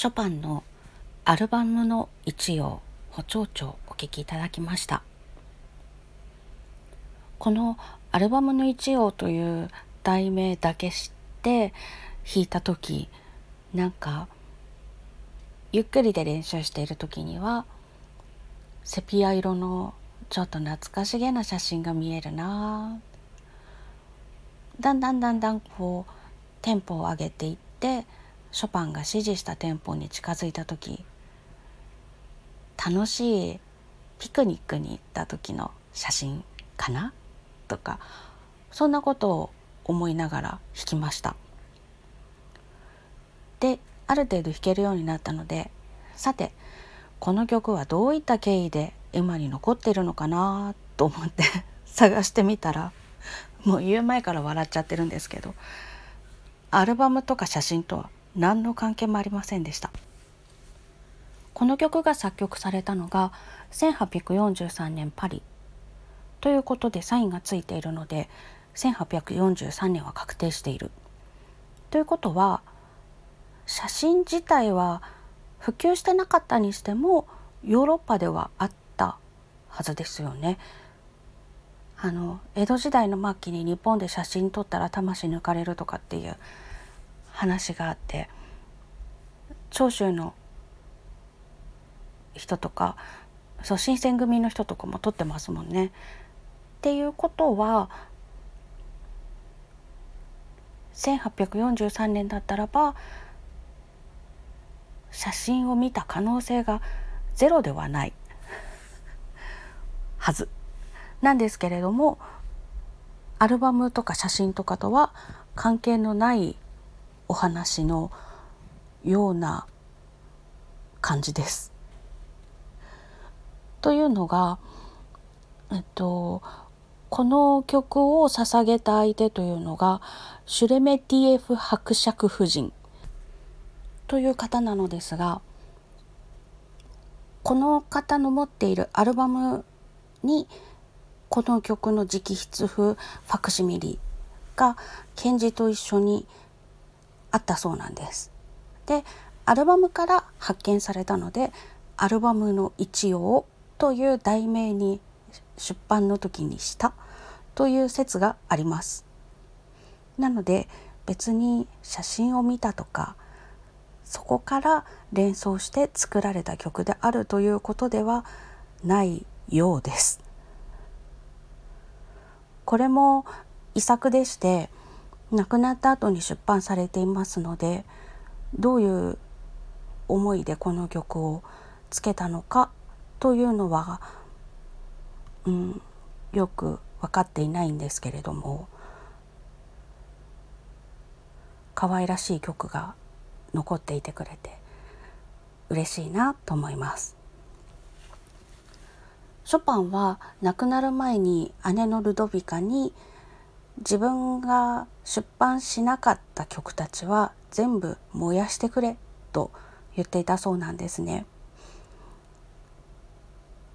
[0.00, 0.64] ショパンの
[1.26, 5.02] アルバムの一葉補聴長お聴きいただきました。
[7.38, 7.76] この
[8.10, 9.68] アルバムの一葉という
[10.02, 11.74] 題名だけ知って
[12.24, 13.10] 弾いた時
[13.74, 14.28] なんか
[15.70, 17.66] ゆっくりで練習している時には
[18.84, 19.92] セピア色の
[20.30, 22.98] ちょっと懐かしげな写真が見えるな。
[24.80, 26.12] だんだんだんだんこう
[26.62, 28.06] テンポを上げていって
[28.52, 31.04] ショパンが指示したテンポに近づいた時
[32.84, 33.60] 楽しい
[34.18, 36.44] ピクニックに行った時の写真
[36.76, 37.12] かな？
[37.68, 37.98] とか
[38.70, 39.50] そんなことを
[39.84, 41.36] 思いながら弾きました。
[43.60, 45.70] である程度弾けるようになったので
[46.16, 46.52] さて
[47.18, 51.44] この曲はどういった経緯で今に残ってるのかなと思って
[51.84, 52.92] 探してみたら
[53.64, 55.54] もう言う前から笑っちゃってるんですけど
[56.70, 59.90] アルバムとか写真とは何の関係もありませんでした。
[61.52, 63.32] この曲が作曲されたのが
[63.72, 65.42] 1843年パリ。
[66.40, 68.28] ということでサインがついているので
[68.74, 70.90] 1843年は確定している。
[71.90, 72.62] ということは
[73.66, 75.02] 写真自体は
[75.58, 77.26] 普及してなかったにしても
[77.64, 79.18] ヨーロッパではあった
[79.68, 80.58] はずですよね。
[81.98, 86.36] あの江戸時代の末期に日本で写真撮ったら魂抜かれるとかっていう
[87.40, 88.28] 話があって
[89.70, 90.34] 長州の
[92.34, 92.96] 人とか
[93.62, 95.86] そう新選組の人とかも撮ってますもんね。
[95.86, 95.90] っ
[96.82, 97.88] ていうことは
[100.92, 102.94] 1843年だったらば
[105.10, 106.82] 写真を見た可能性が
[107.34, 108.12] ゼロではない
[110.18, 110.50] はず
[111.22, 112.18] なんですけれども
[113.38, 115.14] アルバムとか写真とかとは
[115.54, 116.56] 関係のない
[117.30, 118.10] お話の
[119.04, 119.68] ような
[121.00, 121.72] 感じです。
[123.80, 124.58] というのが、
[125.72, 126.42] えっと、
[127.08, 130.02] この曲を捧げた相手というのが
[130.44, 132.72] シュレメティエフ伯爵夫人
[134.08, 135.40] という方なのですが
[137.44, 139.64] この方の持っているアルバム
[140.24, 140.48] に
[141.28, 144.00] この曲の直筆風ファクシミリ
[144.56, 144.76] が
[145.14, 146.26] 検事と一緒に
[147.30, 148.30] あったそうなんです。
[148.86, 149.04] で
[149.46, 151.52] アルバムから発見されたので
[151.96, 153.44] 「アルバムの一葉」
[153.78, 155.00] という題名に
[155.56, 156.92] 出版の時にした
[157.54, 159.04] という説があります。
[160.18, 160.68] なので
[161.06, 163.16] 別に写真を見たとか
[164.04, 168.24] そこから連想して作られた曲であるということでは
[168.84, 170.20] ないようです。
[172.64, 173.24] これも
[173.74, 174.70] 遺作でして
[175.32, 177.84] 亡くなった後に出版されていますので
[178.58, 179.18] どういう
[180.08, 181.42] 思いでこの曲を
[181.90, 182.70] つけたのか
[183.20, 184.00] というのは、
[185.44, 185.82] うん、
[186.32, 188.68] よく分かっていないんですけれども
[191.74, 192.94] 可愛らしい曲が
[193.54, 194.58] 残っていてくれて
[195.70, 197.16] 嬉しいなと思います。
[199.44, 202.92] ショパンは亡くなる前に姉のルドビカに
[203.80, 208.96] 自分が出版しなかった曲たちは全部燃やしてくれ
[209.32, 209.50] と
[209.96, 211.24] 言っていたそうなんですね。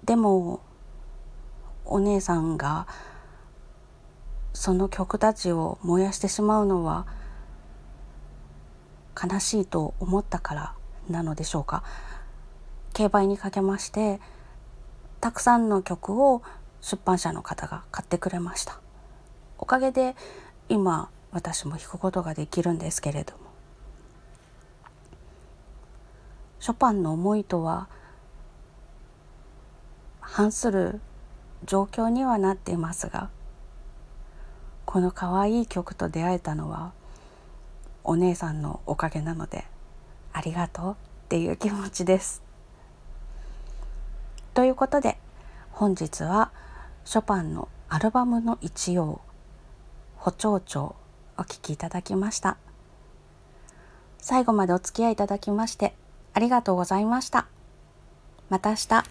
[0.04, 0.60] でも
[1.84, 2.86] お姉さんが
[4.52, 7.06] その曲たちを燃やしてしまうのは
[9.20, 10.74] 悲しいと思ったから
[11.10, 11.82] なのでしょうか
[12.92, 14.20] 競売にかけまして
[15.20, 16.42] たくさんの曲を
[16.80, 18.80] 出版社の方が買ってくれました
[19.58, 20.14] おかげで
[20.68, 23.38] 今私も弾くことができるんですけれども
[26.60, 27.88] ショパンの思いとは
[30.20, 31.00] 反する
[31.64, 33.30] 状況にはなっていますが
[34.84, 36.92] この可愛いい曲と出会えたのは
[38.04, 39.64] お姉さんのおかげなので
[40.32, 40.94] ありがとうっ
[41.28, 42.42] ていう気持ちです。
[44.54, 45.18] ということで
[45.70, 46.50] 本日は
[47.04, 49.20] ショパンのアルバムの一葉
[50.26, 50.96] 「補聴長」
[51.38, 52.56] お聴きいただきました。
[54.18, 55.94] 最後までお付き合いいただきまして
[56.34, 57.46] ありがとうございました。
[58.50, 59.04] また明日。